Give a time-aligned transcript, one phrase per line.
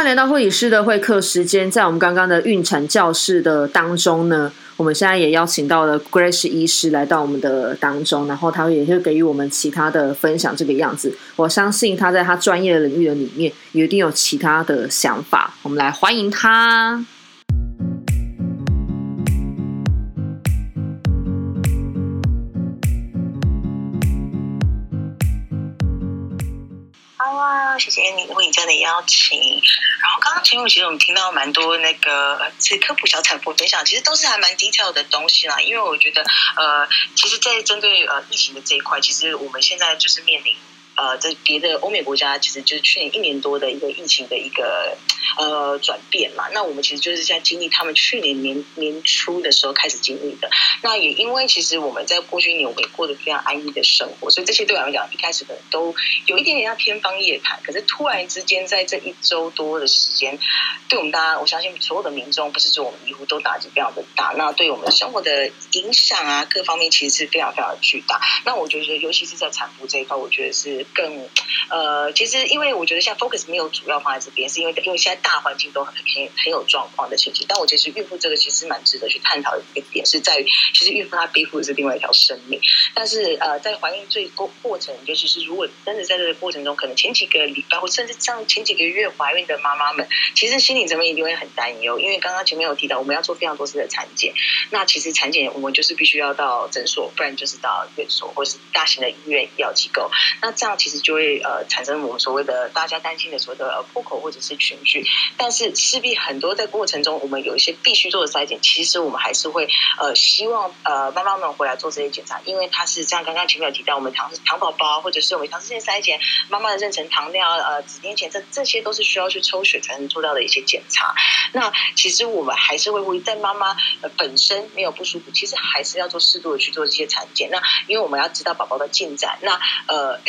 [0.00, 10.56] 欢迎来到护理师的会客时间，在我们刚刚的孕产教室的当中呢，我们现在也邀请到了 Grace 医师来到我们的当中，然后他也会给予我们其他的分享。
[10.56, 15.52] 这个样子，我相信他在他专业的领域的里面，一定有其他的想法。
[15.64, 17.04] 我们来欢迎他。
[27.78, 28.02] 谢谢
[28.50, 29.38] 你为你家的邀请。
[30.02, 35.60] 然后刚刚节目其实我们听到蛮多那个是科普小产妇分享，其实都是还蛮低调的东西啦。
[35.60, 36.22] 因为我觉得
[36.56, 40.56] 呃，其实，在针对呃疫情的这一块，其实我们现在就是面临。
[41.00, 44.98] 呃，在别的欧美国家，其实就是去年一年多的一个疫情的一个
[45.38, 46.46] 呃转变嘛。
[46.52, 50.50] 那我们其实就是在经历他们去年年年初的时候开始经历的。
[50.82, 55.94] 那也因为其实我们在过去一年我们也过得非常安逸的生活，所以这些对我来讲一开始可能都
[56.26, 57.58] 有一点点像天方夜谭。
[57.64, 60.38] 可是突然之间在这一周多的时间，
[60.86, 64.34] 对我们大家，我相信所有的民众，不是说我们医护都打击非常的大。
[64.36, 68.20] 那对我们生活的影响啊，各方面其实是非常非常巨大。
[68.44, 70.84] 那我觉得，尤其是在产妇这一块，我觉得是。
[70.94, 71.28] 更
[71.70, 76.04] 呃，其实因为我觉得现在 focus 没有主要放在这边，是因为因为现在大环境都很很
[76.36, 77.46] 很有状况的情形。
[77.48, 82.60] 但我其实孕妇这个其实蛮值得去探讨的一个点，是在于其实孕妇她背负的是另外一条生命。
[82.94, 94.34] 但是呃，在怀孕最过过程，尤其是如果真的在这个过程中，可能前几个礼拜或甚至像前几个月怀孕的妈妈们，其实心理层面一定会很担忧，因为刚刚前面有提到，我们要做非常多次的产检。
[94.70, 100.10] 那其实产检我们就是必须要到诊所，不然就是到院所或是大型的医院医疗机构。
[100.42, 100.69] 那这样。
[100.70, 105.04] 那其实就会呃产生我们所谓的大家担心的所谓的呃破口或者是群聚，
[105.36, 109.68] 但是势必很多在过程中，我们有一些必须做的筛检，其实我们还是会
[109.98, 121.16] 呃希望呃妈妈们回来做这些检查，因为它是像刚刚前面有提到，我们糖糖宝宝或者是我们糖尿病筛检，妈妈的妊娠糖尿呃子癜前这这些都是需要去抽血才能做到的一些检查。
[121.52, 123.76] 那其实我们还是会呼吁，在妈妈
[124.16, 127.50] 本身没有不舒服，其实还是要做适度的去做这些产检。
[127.50, 129.58] 那因为我们要知道宝宝的进展，那
[129.88, 130.20] 呃。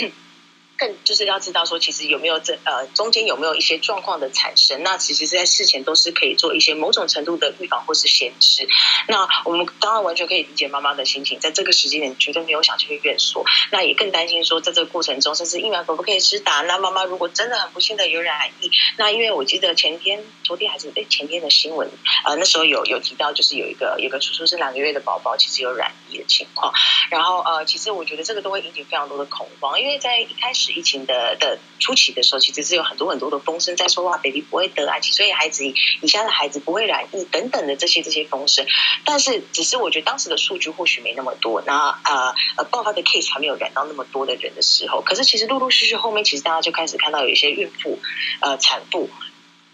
[0.81, 4.81] 更就是要知道说，其实有没有这呃中间有没有一些状况的产生？
[4.81, 8.67] 那其实是在事前都是可以做一些某种程度的预防或是先知。
[9.07, 16.61] 那我们当然完全可以理解妈妈的心情，在这个时间点绝对没有想去院所，那也更担心说在这个过程中，甚至疫苗可不可以施打？
[16.61, 21.87] 那妈妈如果真的很不幸的有染疫，那因为我记得前天、昨天还是哎前天的新闻，
[22.25, 26.73] 呃那时候有有提到，就是有一个有个出生是两个月的宝宝，其实有染疫的情况。
[27.11, 30.70] 然后呃，其实我觉得这个都会引起非常多的恐慌，因为在一开始。
[30.71, 38.65] 疫情的的初期的时候，其实是有很多很多的风声在说哇，baby 不会得癌症，所以孩子你家的孩子不会染疫等等的这些这些风声。
[39.05, 47.99] 但是，只是我觉得当时的数据或许没那么多，那呃呃爆发的 case 还没有染到那么多的人的时候，可是其实陆陆续续后面，其实大家就开始看到有一些孕妇
[48.41, 49.09] 呃产妇。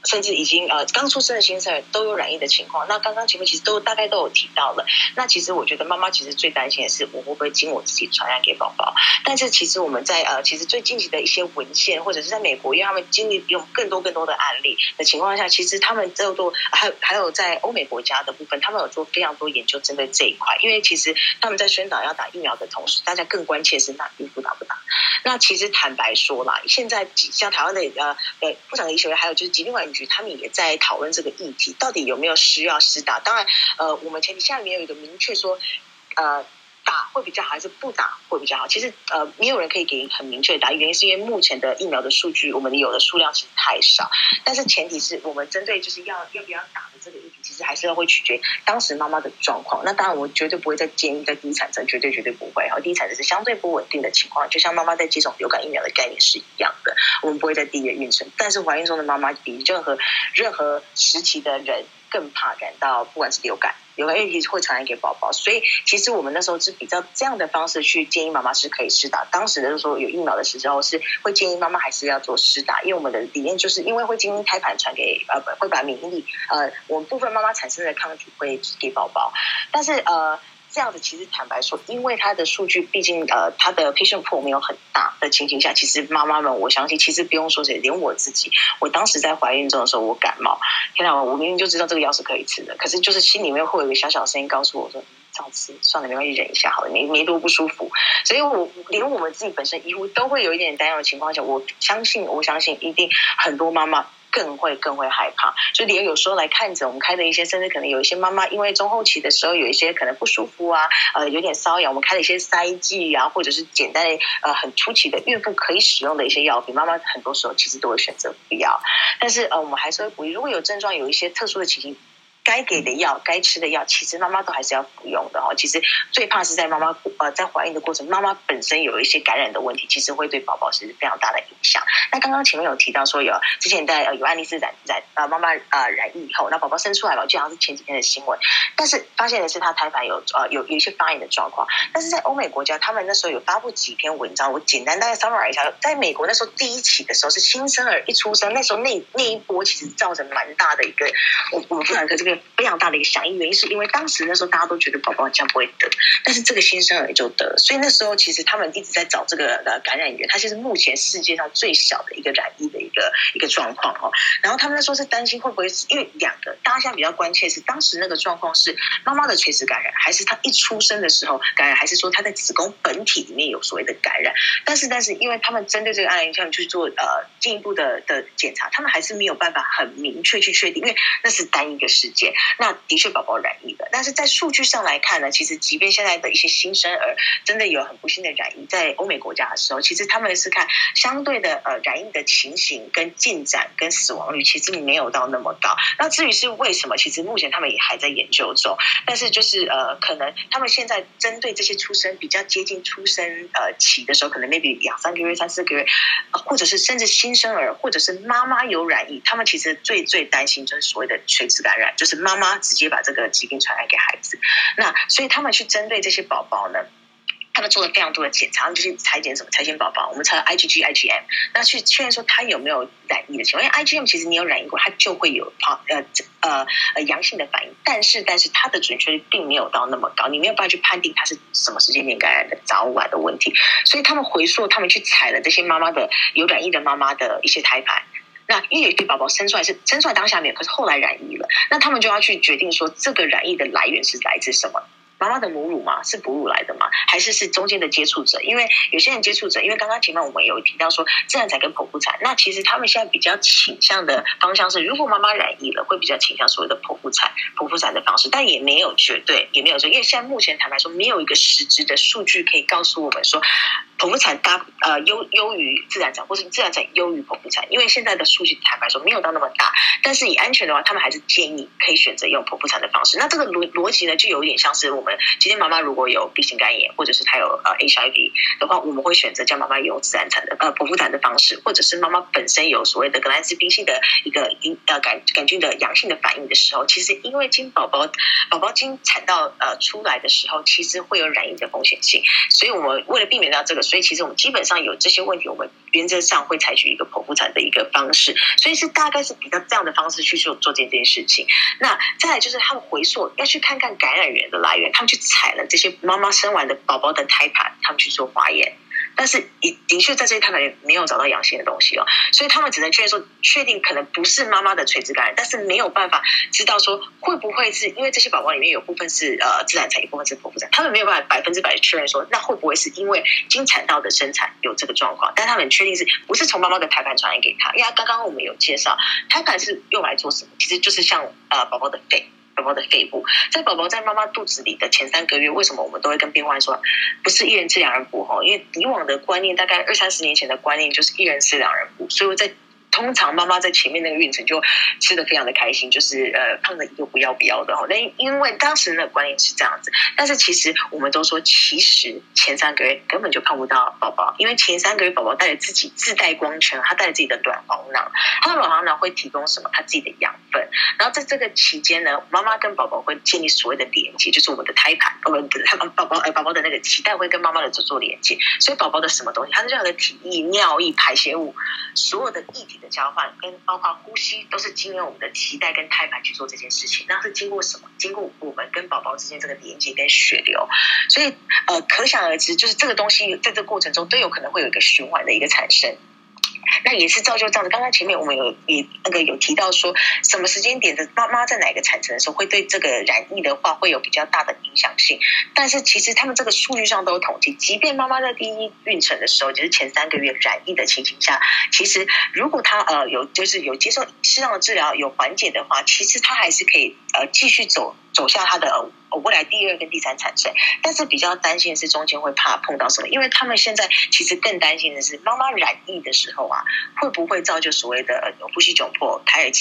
[0.08, 2.88] 甚至已经呃刚出生的新生儿都有染疫的情况。
[2.88, 4.86] 那刚刚前面其实都大概都有提到了。
[5.16, 8.94] 那其实我觉得妈妈其实最担心的是我会不会经我自己传染给宝宝。
[9.26, 20.58] 但是其实我们在呃其实最近期的一些文献，或者是在美国，因为他们经历有更多更多的案例的情况下，其实他们在做还还有在欧美国家的部分，他们有做非常多研究针对这一块。
[20.62, 24.78] 因为其实他们在宣导要打疫苗的同时，大家更关切是那孕妇打不打。
[25.24, 33.20] 那其实坦白说啦，现在像台湾的呃呃妇产医学，还有就是疾病管理他们也在讨论这个议题，到底有没有需要施打？
[33.20, 33.46] 当然，
[33.78, 35.58] 呃，我们前提下面有一个明确说，
[36.16, 36.46] 呃。
[36.88, 38.66] 打会比较好还是不打会比较好？
[38.66, 40.78] 其实呃，没有人可以给很明确的答案。
[40.78, 44.10] 原因是因为目前的疫苗的数据，我们有的数量其实太少。
[44.46, 49.84] 但是前提是我们针对就是要要不要打的这个议题，其实还是要会取决当时妈妈的状况。
[49.84, 52.64] 那当然，我绝对不会再建议在低产程，绝对绝对不会。
[52.64, 56.96] 然后低产程是相对不稳定的情况，就像妈妈在接种流感疫苗的概念是一样的。
[57.22, 59.98] 我们不会在低原孕程，但是怀孕中的妈妈比任何
[60.34, 63.76] 任何时期的人更怕感到，不管是流感。
[63.96, 69.26] 有个问题会传染给宝宝，所以其实我们那时候是比较这样的方式去建议妈妈是可以施打。
[69.32, 79.34] 当时的时候有疫苗的时候是会建议妈妈还是要做施打，因为我们的理念就是因为会经胎盘传给呃会把免疫力呃我们部分妈妈产生的抗体会给宝宝，
[79.72, 80.40] 但是呃。
[80.78, 90.60] 这样子其实坦白说，因为它的数据毕竟呃，它的 patient pool 没有很大的情形下，其实妈妈们我相信，其实不用说谁，连我自己，我当时在怀孕中的时候，我感冒，
[90.94, 95.04] 天哪，我明明就知道这个药是可以吃的，可是就是心里面会有一个小小声音告诉我说，
[95.34, 97.90] 这样吃算了，没关系，忍一下好了，没没多不舒服。
[98.24, 103.10] 所以我连我们自己本身医护都会有一点担忧的情况下，我相信，我相信一定
[103.40, 105.54] 很多妈妈更会更会害怕。
[105.74, 110.82] 就连有时候来看诊我们开的一些，甚至可能有一些妈妈因为中后期的时候有一些可能不舒服啊，
[111.14, 114.06] 呃，有点瘙痒，我们开了一些塞剂啊，或者是简单
[114.42, 118.80] 呃很初期的孕妇可以使用的一些药品，妈妈很多时候其实都会选择不要。
[119.20, 121.96] 但是呃，我们还是会鼓励，如果有症状，有一些特殊的情形。
[122.48, 125.54] 该给的药、该吃的药，其实妈妈都还是要服用的哈。
[125.54, 125.82] 其实
[126.14, 131.84] 最怕是在妈妈呃在怀孕的过程，妈妈本身有一些感染的问题，其实会对宝宝是非常大的影响。
[132.10, 138.40] 那刚刚前面有提到说有之前在呃有案例是染染呃妈妈呃染疫以后，那宝宝生出来了，就好像是前几天的新闻，
[138.78, 141.68] 但是发现的是他胎盘有呃有有一些发炎的状况。
[141.92, 145.70] 但是在欧美国家，他们那时候有发布几篇文章，我简单大概 summarize 一下。
[145.82, 151.12] 在美国那时候第一起的时候是新生儿一出生，那时候那那一波其实造成蛮大的一个
[151.52, 152.37] 我我们妇产科这边。
[152.56, 155.90] 非常大的一个响应，原因是因为当时那时候大家都觉得宝宝这样不会得，
[156.24, 164.12] 但是这个新生儿就得，所以那时候其实他们一直在找这个呃感染源，它其实目前世界上最小的一个染疫的一个一个状况哦。
[164.42, 174.34] 然后他们那时候是担心会不会是因为两个，大家现在比较关切是当时那个状况是妈妈的垂直感染，还是她一出生的时候感染，还是说她在子宫本体里面有所谓的感染？
[174.66, 182.27] 但是但是因为他们针对这个案例，他们去做呃进一步的的检查，他们还是没有办法很明确去确定，因为那是单一个事件。
[182.60, 187.16] 那的确，宝宝染疫的，但是在数据上来看呢，其实即便现在的一些新生儿
[187.46, 195.76] 真的有很不幸的染疫，在欧美国家的时候，其实他们是看相对的呃染疫的情形跟进展跟死亡率，其实没有到那么高。
[196.00, 198.78] 那至于是为什么，其实目前他们也还在研究中。
[199.06, 205.86] 但是就是呃，可能他们现在针对这些出生比较接近出生呃期的时候，可能 maybe 两三个月、三四个月，
[206.32, 212.48] 或者是甚至新生儿，或者是妈妈有染疫，他们其实最最担心就是所谓的垂直感染，就是妈妈。
[212.60, 214.40] 直接把这个疾病传染给孩子，
[214.78, 216.80] 那所以他们去针对这些宝宝呢，
[217.54, 221.24] 他们做了非常多的检查，就是裁剪什么裁剪宝宝，我们查 IgG、IgM，
[221.54, 223.64] 那去确认说他有没有染疫的情况。
[223.64, 225.54] 因为 IgM 其实你有染疫过，它就会有
[225.88, 226.04] 呃
[226.42, 226.66] 呃
[226.96, 233.54] 呃阳性的反应，但是但是它的准确率并没有到那么高，你没有办法去判定它是什么时间点感染的，早晚的问题。
[233.86, 238.04] 所以他们回溯，他们去采了这些妈妈的有染疫的妈妈的一些胎盘。
[238.48, 244.82] 那因为有些宝宝生出来是生出来当下没有，可是后来染疫了，那他们就要去决定说这个染疫的来源是来自什么？
[245.20, 246.04] 妈妈的母乳吗？
[246.04, 246.88] 是哺乳来的吗？
[247.08, 248.42] 还是是中间的接触者？
[248.42, 263.42] 因为有些人接触者，因为刚刚前面我们有提到说自然产跟剖腹产，那其实他们现在比较倾向的方向是，如果妈妈染疫了，会比较倾向所谓的剖腹产、剖腹产的方式，但也没有绝对，也没有说，因为现在目前坦白说，没有一个实质的数据可以告诉我们说。
[263.98, 269.74] 剖腹产大呃优优于自然产，或是自然产优于剖腹产，因为现在的数据坦白说没有到那么大，
[270.04, 273.18] 但是以安全的话，他们还是建议可以选择用剖腹产的方式。
[273.18, 275.02] 那这个逻逻辑呢，就有点像是我
[275.40, 288.10] 今天妈妈如果有 B 型肝炎，或者是她有呃 HIV 的话，我们会选择叫妈妈用自然产的呃剖腹产的方式，或者是妈妈本身有所谓的格兰氏病性的一个阴呃杆杆菌的阳性的反应的时候，其实因为经宝宝
[288.50, 293.82] 宝宝经产到呃出来的时候，其实会有染疫的风险性，所以我们为了避免到这个。
[293.82, 301.48] 所以其实我们基本上有这些问题，我们原则上会采取一个剖腹产的一个方式，所以是大概是比较这样的方式去做做这件事情。
[301.80, 308.76] 那再来就是他们回溯要去看看感染源的来源，他们去采了这些妈妈生完的宝宝的胎盘，他们去做化验。
[309.16, 325.34] 但是，的的确在这些胎盘里没有找到阳性的东西哦，所以他们只能确认说，确定可能不是妈妈的垂直感染，但是没有办法知道说会不会是因为这些宝宝里面有部分是呃自然产，一部分是剖腹产，他们没有办法百分之百确认说，那会不会是因为经产道的生产有这个状况？
[325.36, 327.72] 但他们确定是不是从妈妈的胎盘传染给他？
[327.74, 328.98] 因为刚刚我们有介绍，
[329.30, 330.52] 胎盘是用来做什么？
[330.58, 332.30] 其实就是像呃宝宝的肺。
[332.58, 336.82] 宝宝的肺部，在宝宝在妈妈肚子里的前三个月，为什么我们都会跟病患说，
[337.24, 338.44] 不是一人吃两人补哈？
[338.44, 342.52] 因为以往的观念，大概二三十年前的观念就是一人吃两人补，所以在。
[342.92, 344.62] 通常妈妈在前面那个孕程就
[345.00, 347.86] 吃的非常的开心，就是呃胖的一个不要不要的哈。
[347.88, 359.70] 那因为当时的观念是这样子，但是其实我们都说，其实前三个月根本就看不到宝宝，因为前三个月宝宝带着自己自带光圈，他带着自己的卵黄囊，他的卵黄囊会提供什么？
[359.74, 360.68] 他自己的养分。
[360.98, 371.56] 然后在这个期间呢，妈妈跟宝宝会建立所谓的连接，就是我们的胎盘，我们他宝宝呃宝宝的那个脐带会跟妈妈的做做连接，所以宝宝的什么东西，他的任何的体液、尿液、排泄物，
[371.94, 372.88] 所有的液体的。
[372.90, 377.90] 交换跟包括呼吸都是经由我们的脐带跟胎盘去做这件事情，那是经过什么？
[377.98, 380.68] 经过我们跟宝宝之间这个连接跟血流，
[381.10, 381.36] 所以
[381.68, 385.98] 呃，可想而知，就是这个东西在这个过程中都有可能会有一个循环的一个产生。
[386.84, 387.70] 那也是造就这样的。
[387.70, 389.94] 刚刚前面我们有也那个有提到说，
[390.24, 395.20] 什么时间点的妈妈在哪个产程的时候，会对这个染疫的话会有比较大的影响性。
[395.54, 401.40] 但是其实他们这个数据上都有统计，即便妈妈在第一孕程的时候，就是前三个月染疫的情形下，
[401.72, 408.92] 其实如果她呃有就是有接受适当的治疗有缓解的话，其实她还是可以呃继续走走下她的。
[409.24, 410.52] 未来第二跟第三产生，
[410.84, 416.62] 但是比较担心是中间会怕碰到什么，因为他们现在其实更担心的是妈妈染疫的时候啊，
[417.02, 419.52] 会不会造就所谓的呼吸窘迫、胎儿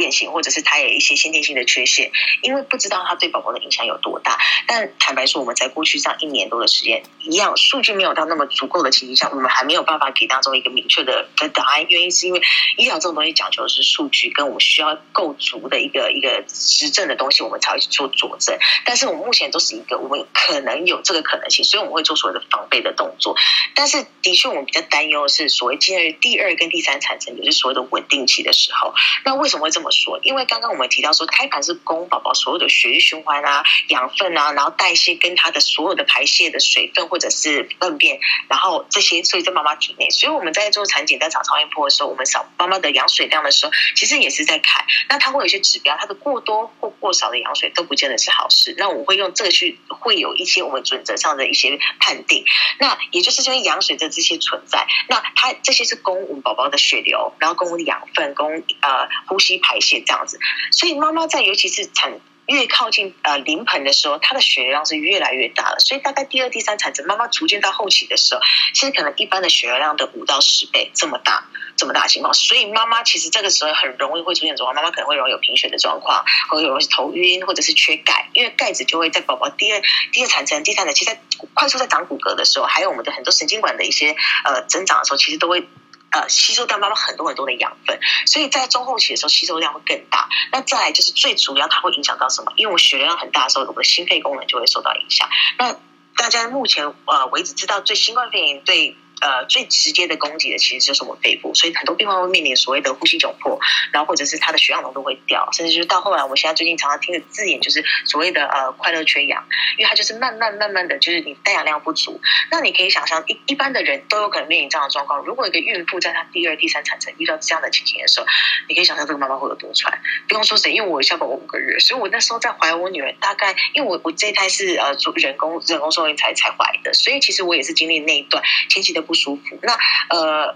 [0.00, 4.38] 变形，或者是他有一些先天性的缺陷，因为不知道他对宝宝的影响有多大。
[4.66, 11.84] 但坦白说，我们在过去这样一年多的时间，一样数据没有到那么足够的情形下，我们还没有办法给当中一个明确的的答案。
[11.86, 12.40] 原因是因为
[12.78, 18.58] 医疗这种东西讲求的是数据，跟我们需要够足的一个一个实证的东西，我们才会去做佐证。
[18.86, 23.36] 但是我们目前都是一个我们可能有这个可能性，所以我们会做所谓的防备的动作。
[23.74, 28.94] 但是的确，我们比较担忧的是所谓进入第二跟第三产生，也就是所谓的稳定期的时候。
[29.26, 29.89] 那为什么会这么？
[29.90, 40.08] 说，因为刚刚我们提到说，胎盘是供宝宝所有的血液循环啊、养分啊，然后代谢跟他的所有的排泄的水分或者是粪便，然后这些，所以在妈妈体内。
[40.10, 44.84] 所以我们在做产检、在找超音波的时候，我们扫妈妈的羊水量的时候，其实也是在看。
[45.08, 48.74] 那它会有一些指标，它的过多或过少的羊水都不见得是好事。
[48.78, 52.44] 那我会用这个去，会有一些我们准则上的一些判定。
[52.78, 59.79] 那也就是因为羊水的这些存在，那它这些是供我们宝宝的血流，然后供我们养分、供呃呼吸排。
[59.80, 60.38] 这样子，
[60.72, 65.78] 所以妈妈在尤其是产越靠近呃临盆的时候，她的血量是越来越大了。
[65.78, 68.40] 所以大概第二、第三产程，妈妈逐渐到后期的时候，
[68.74, 71.46] 其实可能一般的血流量的五到十倍这么大，
[71.76, 72.34] 这么大情况。
[72.34, 79.80] 所以妈妈其实这个时候很容易会出现状况，妈妈可能会容易有贫血的状况，会容易头晕或者是缺钙，因为钙质就会在宝宝第二、
[80.12, 81.20] 第二产程、第三产，其实在
[81.54, 85.68] 快速在长骨骼的时候，还有我们的很多神经管的一些呃增长的时候，其实都会。
[86.10, 90.28] 呃，吸收掉妈妈很多很多的养分，所以在中后期的时候吸收量会更大。
[90.52, 92.52] 那再来就是最主要，它会影响到什么？
[92.56, 95.28] 因为我血流量很大的时候，我的心肺功能就会受到影响。
[95.58, 95.76] 那
[96.16, 98.96] 大家目前呃为止知道，最新冠肺炎对。
[99.20, 103.58] 呃，最直接的攻击的其实就是我们肺部，所以很多病患会面临所谓的呼吸窘迫，
[103.92, 109.46] 然后或者是他的血氧浓度会掉，甚至就是到后来，我现在最近常常听的字眼就是所谓的呃快乐缺氧，
[109.76, 112.20] 因为它就是慢慢慢慢的就是你带氧量不足。
[112.50, 115.22] 那你可以想象，一一般的人都有可能面临这样的状况。
[115.24, 118.26] 如果一个孕妇在她第二、第三产程遇到这样的情形的时候，
[118.68, 120.00] 你可以想象这个妈妈会有多喘。
[120.28, 129.58] 不用说谁，因为我下宝宝五个月，所以我那时候在怀我女儿，大概因为我我这一胎是呃做人工人工受孕才才怀的，所以其实我也是经历那一段前期的不舒服。
[129.60, 129.72] 那
[130.16, 130.54] 呃。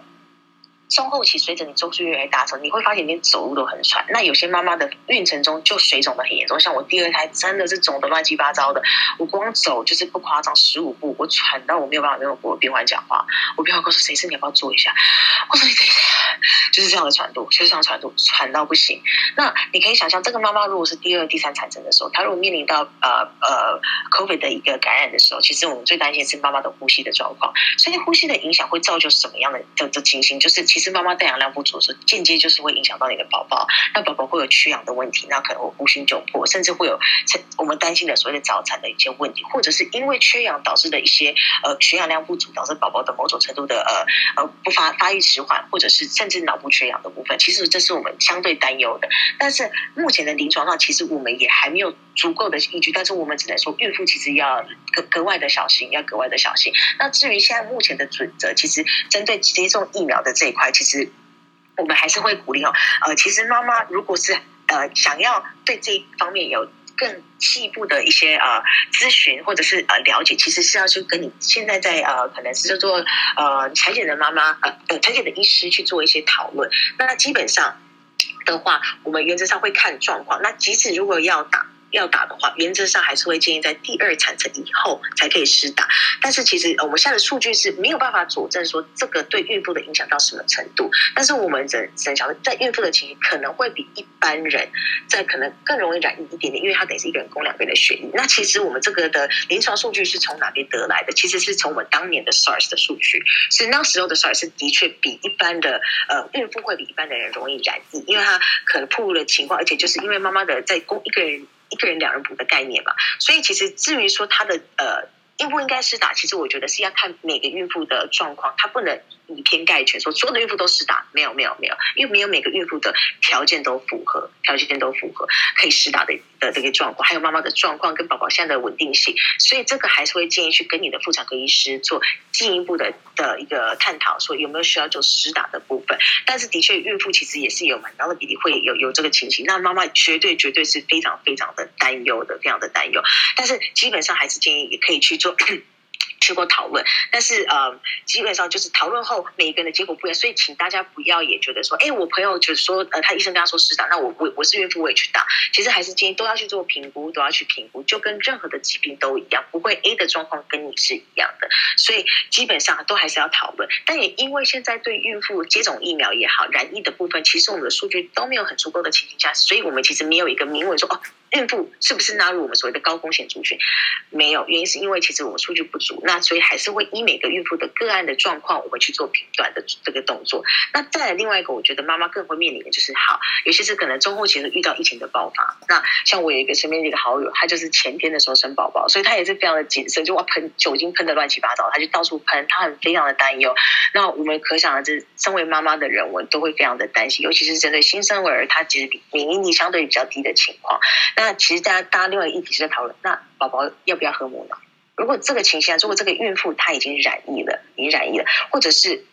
[0.88, 4.04] 中后期随着你周数越来越大时候，你会发现连走路都很喘。
[4.10, 8.80] 那有些妈妈的孕程中就水肿的很严重，像我第二胎真的是肿的乱七八糟的。
[9.18, 13.26] 我光走就是不夸张，十五步我喘到我没有办法跟我病患讲话。
[13.56, 14.94] 我病患告诉谁是你要不要做一下？
[15.50, 15.98] 我说你等一下，
[16.72, 19.02] 就是这样的喘度，就是这样喘度，喘到不行。
[19.36, 23.80] 那你可以想象，这个妈妈如果是第二、第三产程的时候，她如果面临到呃呃
[24.12, 27.52] COVID 的一个感染的时候，其实我们最担心是妈妈的呼吸的状况。
[27.78, 30.38] 所以呼吸的影响会造就什么样的的的情形？
[30.38, 30.83] 就是其实。
[30.84, 33.66] 是妈妈带氧量不足，所以间接就是会影响到你的宝宝。
[33.94, 36.98] 那宝宝会有缺氧的问题，那可能会呼吸窘迫，甚至会有
[37.56, 47.38] 我们担心的所谓的早产的一些问题，或者是因为缺氧导致的一些呃血氧量不足，导致宝宝的某种程度的呃呃不发发育迟缓，或者是甚至脑部缺氧的部分。
[47.38, 49.08] 其实这是我们相对担忧的。
[49.38, 52.92] 但是目前的临床上，其实我们也还没有足够的依据。
[52.92, 56.72] 但是我们只能说，孕妇其实要格格外的小心，要格外的小心。
[56.98, 60.72] 那至于现在目前的准则，其实针对接种疫苗的这一块。
[60.72, 61.10] 其实
[61.76, 62.72] 我们还是会鼓励哦，
[63.06, 64.32] 呃，其实妈妈如果是
[64.66, 73.04] 呃想要对这一方面有更进一步的一些呃咨询或者是呃了解，其实是要去跟你现在在呃可能是叫做
[73.36, 74.56] 呃产检的妈妈
[74.88, 76.70] 呃产检的医师去做一些讨论。
[76.98, 77.80] 那基本上
[78.46, 80.40] 的话，我们原则上会看状况。
[80.42, 81.66] 那即使如果要打。
[81.94, 85.88] 要打的话，原则上还是会建议在第二产程以后才可以施打。
[86.20, 90.90] 但是其实我们现在的数据是没有办法佐证说这个对孕妇的影响到什么程度。
[91.14, 94.68] 但是我们只只想在孕妇的情形可能会比一般人
[95.08, 98.10] 在可能更容易染疫一点点，因为它等于是一个人供两个人的血液。
[98.12, 101.12] 那其实我们这个的临床数据是从哪边得来的？
[101.12, 111.46] 其实是从我们当年的 SARS 的数据，是那时候的 SARS 的确比一般的呃孕妇会比一般的人容易染疫，因为她可能暴露的情况，而且就是因为妈妈的在供一个人。
[111.74, 116.12] 一个人两人补的概念吧，所以其实至于说他的呃应不应该施打？
[116.14, 121.06] 其实我觉得是要看每个孕妇的状况，她不能以偏概全，说所有的孕妇都施打。
[121.12, 125.26] 没有，没有，没有，因为没有每个孕妇的条件都符合，条件都符合
[125.56, 132.00] 可以施打的的这个状况，还有妈妈的状况跟宝宝现在的稳定性，所以这个还是会建议去跟你的妇产科医师做
[132.32, 135.98] 进一步的的一个探讨，说有没有需要做施打的部分。
[136.26, 143.02] 但是的确，孕妇其实也是有蛮高的比例会有有这个情形，那妈妈绝对绝对是非常非常的担忧的，非常的担忧。
[143.36, 145.36] 但是基本上还是建议也可以去做。
[146.20, 163.68] 去过讨论，但是呃，基本上就是讨论后每一个人的结果不一样，所以请大家不要也觉得说，哎，我朋友就是说，呃，他医生跟他说是打，那我我我是孕妇我也去打，其实还是建议都要去做评估，都要去评估，就跟任何的疾病都一样，不会 A 的状况跟你是一样的，所以基本上都还是要讨论。
[163.84, 171.02] 但也因为现在对孕妇接种疫苗也好，染疫的部分，其实我们的数据都没有很足够的情形下，所以我们其实没有一个明文说哦。
[171.30, 173.58] 孕妇是不是纳入我们所谓的高风险族群？
[174.10, 180.44] 没有，原因是因为其实我们数据不足，那所以还是会依每个孕妇的个案的状况，我们去做评断的这个动作。
[180.72, 185.58] 那再来另外一个，我觉得妈妈更会面临的就是，好，尤其是可能中后期遇到疫情的爆发。
[185.68, 193.54] 那像我有一个身边的一个好友，他就是前天的时候生宝宝，所以他也是非常的谨慎，就哇喷酒精喷的乱七八糟，他就到处喷，他很非常的担忧。
[193.92, 200.80] 那我们可想而知，身为妈妈的人，我都会非常的担心，尤其是针对新生儿，他其实比免疫力相对比较低的情况。
[201.16, 204.56] 那那其实大家，大家另外一个议题是在讨论，那宝宝要不要喝母奶？
[204.94, 209.06] 如果这个情形，如果这个孕妇她已经染疫了，已经染疫了，或者是。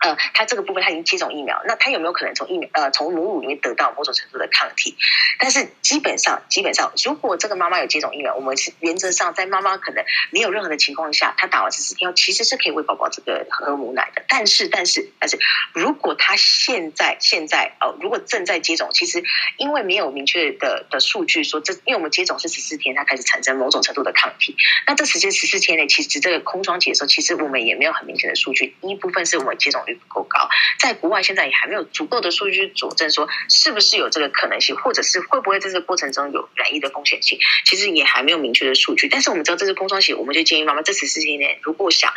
[0.00, 4.96] 呃，他这个部分他已经接种疫苗，那他有没有可能从疫苗呃从母乳里面得到某种程度的抗体？
[5.38, 14.24] 但是基本上基本上，如果这个妈妈有接种疫苗，我们是原则上在妈妈可能没有任何的情况下，她打完十四天其实是可以喂宝宝这个喝母奶的。
[14.26, 15.38] 但是但是但是，
[15.74, 19.22] 如果她现在现在哦，如果正在接种，其实
[19.58, 24.56] 因为没有明确的的数据说这，因为我们接种是十四天，它开始产生某种程度的抗体。
[24.86, 28.74] 那这时间十四天内，其实这个空窗期的时候，其实我们也没有很明显的数据。
[28.80, 29.84] 一部分是我们接种。
[29.94, 39.08] 不够高，在国外现在也还没有足够的数据佐证说是不是有这个可能性，或者是会不会在这个过程中有染疫的风险性，其实也还没有明确的数据。
[39.08, 42.12] 但是我们知道这是空窗期，我们就建议妈妈这次事情呢如果想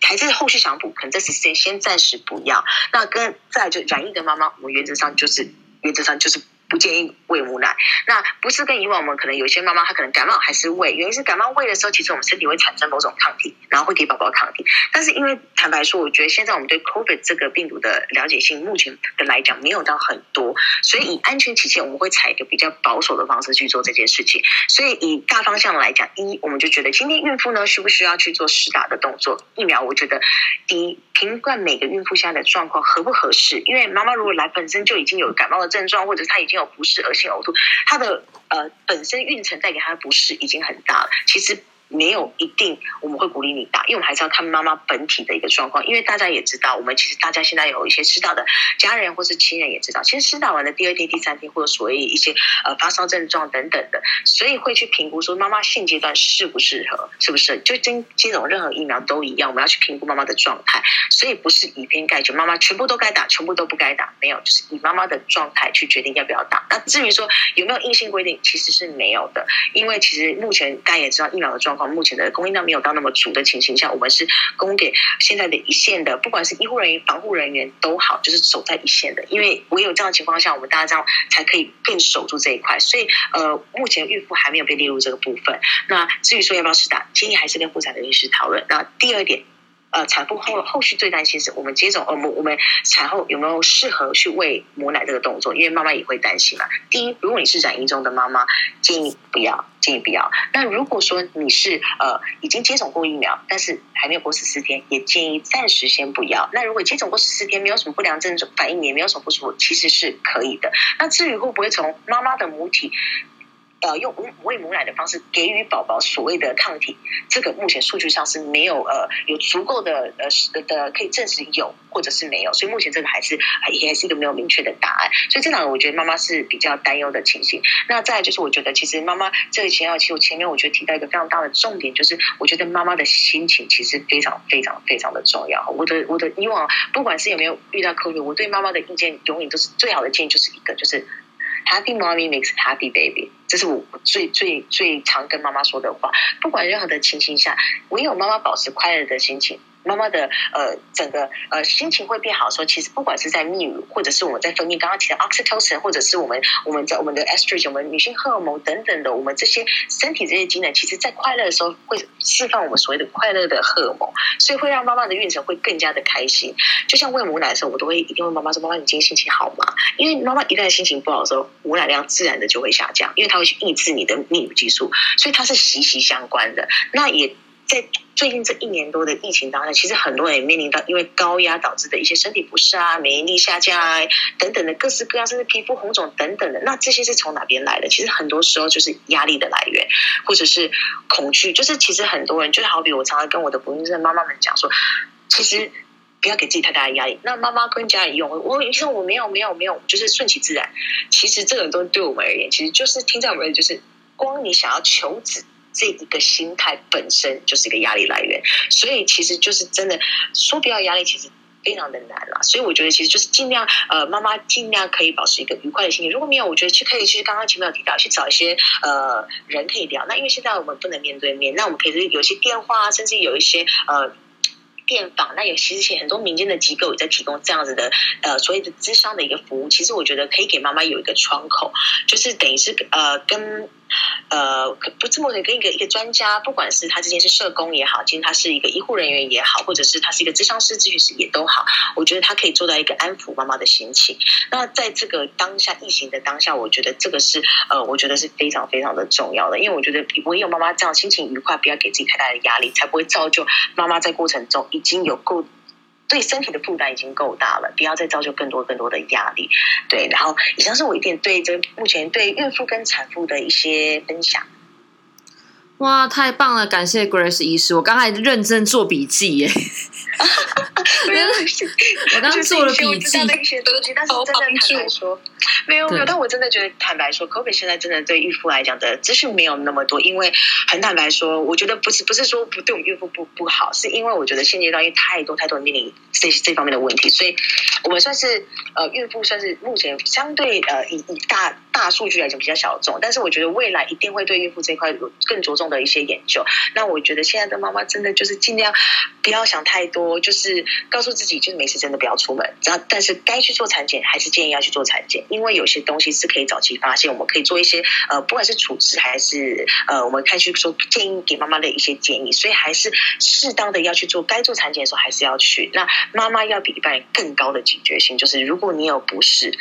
[0.00, 2.64] 还是后续想补，可能这次事情先暂时不要。
[2.92, 5.52] 那跟再就染疫的妈妈，我们原则上就是
[5.82, 6.40] 原则上就是。
[6.74, 7.76] 不建议喂母奶，
[8.08, 14.64] 那不是跟以往我们可能有些妈妈她可能感冒还是喂，原因是感冒喂的时候，其实我们身体会产生某种抗体，然后会给宝宝抗体。
[14.92, 24.42] 但是因为坦白说，我觉得现在我们对 COVID 这个病毒的了解性，目前的来讲没有到很多，所以以安全起见，我们会采一个比较保守的方式去做这件事情。
[24.68, 29.40] 所以以大方向来讲，一我们就觉得今天孕妇呢需不需要去做施打的动作？
[29.54, 30.20] 疫苗，我觉得
[30.66, 37.52] 第一评判每个孕妇现在的状况合不合适，因为妈妈如果来本身就已经有感冒的症状，或者她已经有不适、恶心呕吐，
[37.86, 41.10] 他的呃本身孕程带给他的不适已经很大了。
[41.26, 41.62] 其实。
[41.94, 45.86] 没有一定，我们会鼓励你打，因为我们还是要看妈妈本体的一个状况。
[45.86, 48.44] 因为大家也知道，我们其实大家现在有一些知道的
[48.78, 57.60] 家人或是亲人也知道，其实施打完的第二天、第三天，或者所谓一些呃发烧症状等等的，所以会去评估说妈妈现阶段适不适合，是不是？
[57.60, 66.66] 就跟接种任何疫苗都一样，我们要去评估妈妈的状态，所以不是以偏概全，妈妈全部都该打，全部都不该打，没有，就是以妈妈的状态去决定要不要打。
[66.70, 71.83] 那至于说有没有硬性规定，其实是没有的，因为其实目前大家也知道疫苗的状况。
[71.88, 79.24] 目前的供应量没有到那么足的情形下，我们是供给现在的一线的，不管是医护人员、防护人员都好，就是守在一线的。
[79.28, 82.78] 因为唯有这样的情况下，我们大家这样才可以更守住这一块。
[82.78, 85.60] 所以，呃，目前孕妇还没有被列入这个部分。
[85.88, 88.64] 那至于说要不要试打，建议还是跟妇产的医师讨论。
[88.68, 89.44] 那第二点。
[89.94, 95.54] 呃，产妇后后续最担心是我们接种，我们我们产后有没有适合去喂母奶这个动作？
[95.54, 96.64] 因为妈妈也会担心嘛。
[96.90, 98.44] 第一，如果你是染疫中的妈妈，
[98.80, 100.32] 建议不要，建议不要。
[100.52, 106.50] 那如果说你是呃已经接种过疫苗，但是还没有过十四天，也建议暂时先不要。
[106.52, 110.72] 那如果接种过十四天，没有什么不良症状反应，也没有什么不舒服，其实是可以的。
[110.98, 112.90] 那至于会不会从妈妈的母体？
[113.84, 116.96] 呃，用母喂母奶的方式给予宝宝所谓的抗体，
[117.28, 123.38] 这个目前数据上是没有呃有足够的呃的可以证实有或者是没有，所以目前这个还是
[123.72, 125.10] 也还是一个没有明确的答案。
[125.28, 127.60] 所以这两个我觉得妈妈是比较担忧的情形。
[127.86, 135.68] 那再就是我觉得其实妈妈这个前要其实我前面我觉得提到一个非常大的重点，就是我觉得妈妈的心情其实非常非常非常的重要。
[135.68, 141.06] 我的我的以往不管是有没有遇到科学，我对妈妈的意见永远都是最好的建议就是一个就是。
[141.64, 146.10] Happy mommy makes happy baby，这是我最最最常跟妈妈说的话。
[146.40, 147.56] 不管任何的情形下，
[147.88, 166.54] 唯有妈妈保持快乐的心情，妈妈的呃整个呃心情会变好的时候，其实不管是在泌乳，或者是我们在分泌刚刚提到 oxytocin，或者是我们我们在我们的 estrogen，我们女性荷尔蒙等等的，我们这些身体这些机能，其实在快乐的时候会释放我们所谓的快乐的荷尔蒙，所以会让妈妈的孕程会更加的开心。
[166.88, 176.68] 就像喂母奶的时候，我都会一定问妈妈说：“妈妈，你今天心情好吗？”因为妈妈一旦心情不好的时候，母奶量自然的就会下降，因为它会去抑制你的泌乳激素，所以它是息息相关的。
[176.92, 177.34] 那也。
[177.66, 184.00] 在最近这一年多的疫情当中，其实很多人也面临到因为高压导致的一些身体不适啊、免疫力下降啊
[184.38, 186.60] 等等的各式各样，甚至皮肤红肿等等的。
[186.60, 187.88] 那这些是从哪边来的？
[187.88, 189.88] 其实很多时候就是压力的来源，
[190.26, 190.70] 或者是
[191.08, 191.52] 恐惧。
[191.52, 194.70] 就是其实很多人，就好比我常常跟我的不孕症妈妈们讲说，
[195.28, 195.72] 其实
[196.20, 197.18] 不要给自己太大的压力。
[197.22, 200.70] 那妈妈跟家里用，我医生我没有没有没有，就是顺其自然。
[201.10, 203.82] 其实这个东西对我们而言，其实就是听在我们就是
[204.16, 205.44] 光你想要求子。
[205.74, 209.98] 这一个心态本身就是一个压力来源，所以其实就是真的
[210.32, 211.28] 说不要压力，其实
[211.64, 212.42] 非常的难了。
[212.42, 216.12] 所以我觉得其实就是尽量呃，妈妈尽量可以保持一个愉快的心情。
[216.12, 220.06] 如果没有，我觉得去可以去刚刚前面有提到，去找一些呃人可以聊。
[220.08, 224.14] 那因为现在我们不能面对面，那我们可以有些电话，甚至有一些呃
[224.86, 225.34] 电访。
[225.34, 229.68] 那有其实很多民间的机构也在提供这样子的呃所谓的智商的一个服务。
[229.70, 231.72] 其实我觉得可以给妈妈有一个窗口，
[232.06, 233.68] 就是等于是呃跟。
[234.30, 241.64] 呃，不这么的跟一个一个专家，不管是他之前是社工也好，今天他是一个医护人员也好，或者是他是一个智商师、咨询师也都好，
[241.96, 244.18] 我觉得他可以做到一个安抚妈妈的心情。
[244.50, 255.44] 那在这个当下疫情的当下，我觉得这个是呃，我觉得是非常非常的重要的，因为我觉得唯有妈妈这样心情愉快，不要给自己太大的压力，才不会造就妈妈在过程中已经有够。
[256.08, 259.48] 对身体的负担已经够大了，不要再造就更多更多的压力。
[259.88, 264.42] 对，然后以上是我一点对这目前对孕妇跟产妇的一些分享。
[265.78, 266.66] 哇，太棒了！
[266.66, 269.50] 感谢 Grace 医师，我刚才认真做笔记耶。
[271.08, 275.20] 没有，我刚刚做了笔记，但是真的坦白说，
[275.66, 276.04] 没有没有。
[276.04, 280.32] 但我真的觉得坦白说，COVID 现在真的对孕妇来讲的资讯没有那么多，因为
[280.68, 287.36] 很坦白说，我觉得不是不是说不对我们孕妇不不好，是因为我觉得现阶段因为太多太多面临这这方面的问题，所以
[287.84, 296.44] 我们算是呃孕妇算是目前相对呃以以大大数据来讲比较小众，但是我觉得未来一定会对孕妇这块有更着重的一些研究。
[296.74, 298.72] 那我觉得现在的妈妈真的就是尽量
[299.22, 300.64] 不要想太多，我就是。
[300.90, 302.54] 告诉自己，就是没事，真的不要出门。
[302.64, 307.12] 然后，但是该去做产检，还是建议要去做产检，因为有些东西是可以早期发现。
[307.12, 312.32] 我们可以做一些呃，不管是处置还是呃，我们看去说建议给妈妈的一些建议。
[312.32, 315.70] 所以，还是适当的要去做该做产检的时候，还是要去。
[315.72, 319.58] 那妈妈要比一般人更高的警觉性，就是如果你有不适。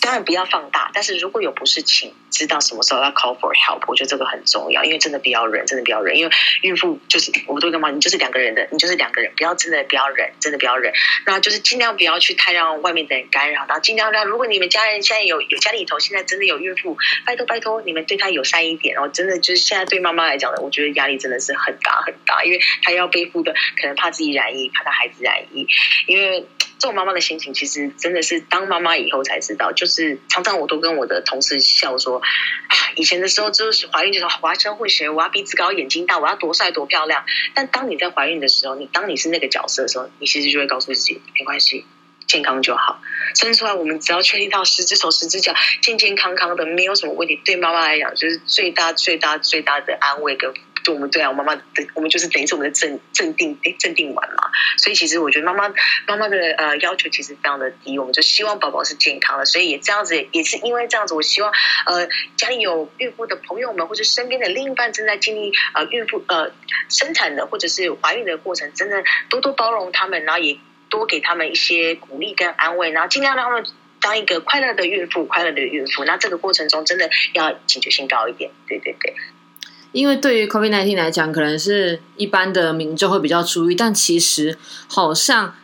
[0.00, 3.82] 当然不要放大，但是如果有不是，请知道什么时候要 call for help。
[3.88, 6.16] 我觉得这个很重要，因为真的不要忍，真的不要忍。
[6.16, 6.32] 因为
[6.62, 10.92] 孕妇就是，我们都跟妈，你就是两个人的，你就是两个人，不要真的不要忍，真的不要忍。
[11.26, 18.94] 那就是尽量不要去太让外面的人干扰，然后尽量让如果你们家人现在有有家里头现在真的有孕妇，拜托拜托你们对她友善一点。
[18.94, 25.66] 然后真的就是现在对妈妈来讲呢，我觉得压力真的是很大很大，因为她要背负的可能怕自己染疫，怕她孩子染疫，
[26.06, 26.46] 因为。
[26.78, 29.72] 做妈妈的心情，其实真的是当妈妈以后才知道。
[29.72, 32.18] 就是常常我都跟我的同事笑说
[32.68, 41.84] ：“啊，以前的时候就是怀孕就说我要生会学，我要鼻子高、眼睛大，我要多帅多漂亮。”但当你在怀孕的时候，你当你是那个角色的时候，你其实就会告诉自己没关系，
[42.26, 43.00] 健康就好。
[43.34, 47.40] 生出来我们只要确定到十只手、十只脚健健康康的，没有什么问题。
[47.44, 50.52] 对妈妈来讲，就是最大、最大、最大的安慰跟。
[50.86, 51.62] 我们对啊，我妈妈的，
[51.94, 54.50] 我们就是等于是我们的镇镇定镇定完嘛。
[54.78, 55.72] 所以其实我觉得妈妈
[56.06, 59.44] 妈妈的呃要求其实非常的低，我们就希望宝宝是健康的。
[59.44, 61.52] 所以也这样子，也是因为这样子，我希望
[61.86, 66.52] 呃家里有孕妇的朋友们，或者身边的另一半正在经历呃孕妇呃
[66.88, 73.64] 生产的或者是怀孕的过程，真的多多包容他们，然后也多给他们一些鼓励跟安慰，然后尽量让他们
[74.00, 76.04] 当一个快乐的孕妇，快乐的孕妇。
[76.04, 79.14] 那这个过程中真的要警觉性高一点，对对对。
[79.92, 85.54] 因为对于 COVID-19 来讲，可能是一般的民众会比较注意，但其实好像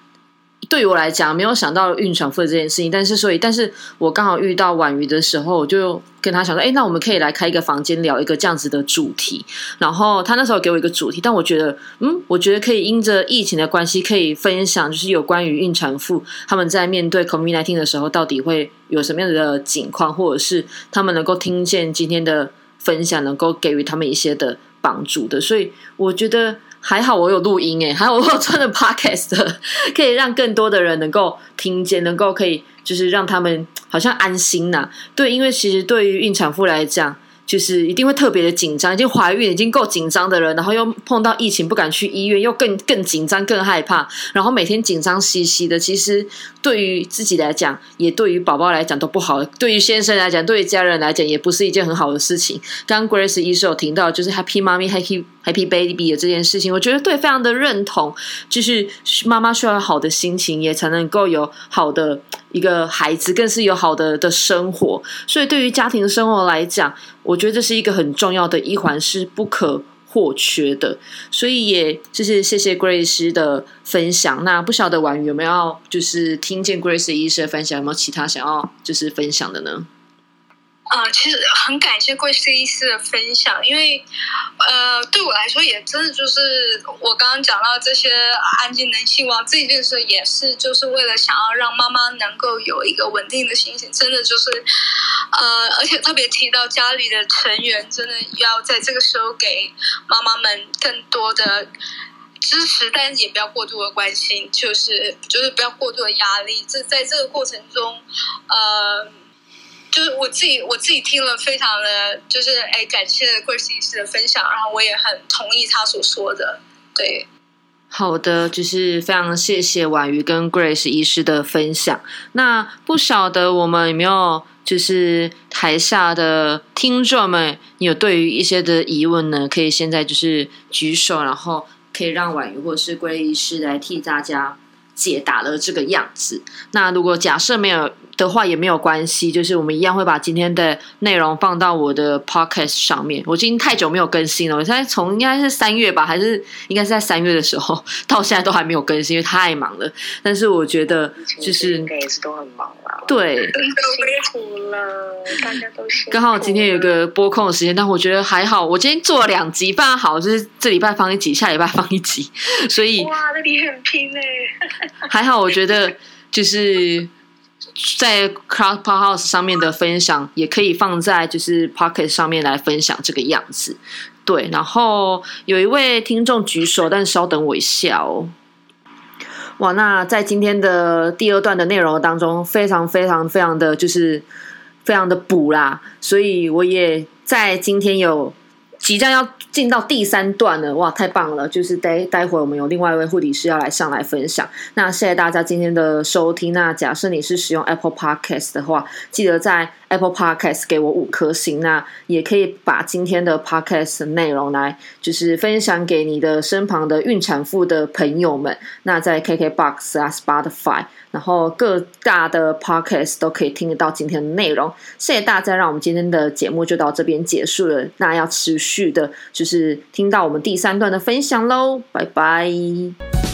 [0.71, 2.91] 对于我来讲，没有想到孕产妇这件事情。
[2.91, 9.45] 但是，所以，但是我刚好遇到婉瑜的时候，我就跟他想说：“哎，那我们可以来开一个房间，聊一个这样子的主题。”
[9.79, 22.51] 然后他那时候给我一个主题，但我觉得，嗯，我觉得可以因着疫情的关系，可以分享，就是有关于孕产妇他们在面对 COVID-19 的时候，到底会有什么样的情况，或者是他们能够听见今天的。
[22.85, 29.57] 分享能够给予他们一些的帮助的，所以我觉得还好，我有录音诶，还好我有穿的 podcast，
[29.94, 34.90] 可以让更多的人能够听见，能够可以就是让他们好像安心呐。
[35.16, 37.16] 对，因为其实对于孕产妇来讲，
[37.47, 45.79] 就是一定会特别的紧张，已经怀孕已经够紧张的人，然后又碰到疫情不敢去医院，又更更紧张、更害怕，然后每天紧张兮兮的。
[45.79, 46.27] 其实
[46.63, 49.45] 对于自己来讲，也对于宝宝来讲都不好。
[49.45, 52.61] 对于先生来讲，对于家人来讲，也不是一件很好的事情。
[52.87, 58.15] 刚 Grace 医生有听到，就是 Happy 妈咪 Happy Happy Baby 的这件事情，我觉得对，非常的认同。
[58.49, 58.89] 就是
[59.25, 62.21] 妈妈需要好的心情，也才能够有好的
[62.53, 65.03] 一个孩子，更是有好的的生活。
[65.27, 70.97] 所以对于家庭生活来讲，我觉得这是一个很重要的一环，是不可或缺的。
[71.31, 74.45] 所以也就是谢谢 Grace 的分享。
[74.45, 79.87] 那不晓得婉瑜有没有就是听见 Grace 医师的分享，有没有其他想要就是分享的呢？
[80.95, 84.05] 呃，其实很感谢贵司医师的分享，因为
[84.59, 88.15] 呃，对我来说也真的就是我刚刚讲到这些
[88.61, 94.51] 安静能性望这件事，也是就是为了想要让妈妈能够有一个稳定的心情，真的就是
[95.33, 99.75] 呃，而且特别提到家里的成员，真的要在这个时候给
[100.07, 101.67] 妈妈们更多的
[102.41, 108.01] 支持，但是也不要过度的关心，就是就是不要过度的压力，这在这个过程中，
[108.47, 109.11] 呃。
[109.95, 116.59] 就是我自己，我自己听了非常的，就是哎，感谢 Grace 医师的分享，然后我也很同意他所说的。
[116.97, 117.29] 对，
[117.89, 122.01] 好的，就是非常谢谢婉瑜跟 Grace 医师的分享。
[122.33, 129.47] 那不晓得我们有没有就是台下的听众们有对于一些的疑问呢？
[129.49, 134.59] 可以现在就是举手，然后可以让婉瑜或是 Grace 医师来替大家
[134.95, 136.43] 解答了这个样子。
[136.73, 137.91] 那如果假设没有。
[138.17, 143.21] 的话也没有关系，就是我们一样会把今天的内容放到我的 podcast 上面。
[143.27, 149.93] 我今天太久没有更新了，我现在从应该是三月吧，还是应该是在三月的时候， 到现在都还没有更新，因为太忙了。
[150.23, 152.71] 但是我觉得就是应该也是都很忙。
[153.07, 156.11] 对， 辛苦了，大家都辛苦。
[156.11, 158.64] 刚好今天有个播控的时间，但我觉得还好。
[158.64, 162.31] 我今天做了两集，办好就是这礼拜放一集，下礼拜放一集，
[162.69, 164.23] 所以哇，那你很拼哎。
[165.09, 165.97] 还好，我觉得
[166.31, 167.09] 就是。
[167.99, 173.79] 在 Cloud p o d House 上面的分享，也可以放在就是 Pocket 上面来分享这个样子。
[174.25, 178.29] 对，然后有一位听众举手，但稍等我一下哦。
[179.59, 184.23] 哇，那在今天的第二段的内容当中，非常非常非常的就是
[184.85, 188.33] 非常的补啦，所以我也在今天有。
[188.77, 191.49] 即将要进到第三段了，哇，太棒了！
[191.49, 194.47] 就是待待会我们有另外一位护理师要来上来分享。
[194.75, 196.53] 那谢谢大家今天的收听。
[196.53, 201.61] 那假设你是使用 Apple Podcast 的话，记得在 Apple Podcast 给我五颗星。
[201.61, 208.57] 那也可以把今天的 Podcast 内容来就是分享给你的身旁的孕产妇的朋友们。
[208.83, 210.85] 那在 KKBox 啊、Spotify。
[211.11, 217.87] 然后各大的 podcast 都可以听得到今天的内容，谢谢大家，让我们今天的节目就到这边结束了。
[217.99, 223.34] 那要持续的，就是听到我们第三段的分享喽，拜拜。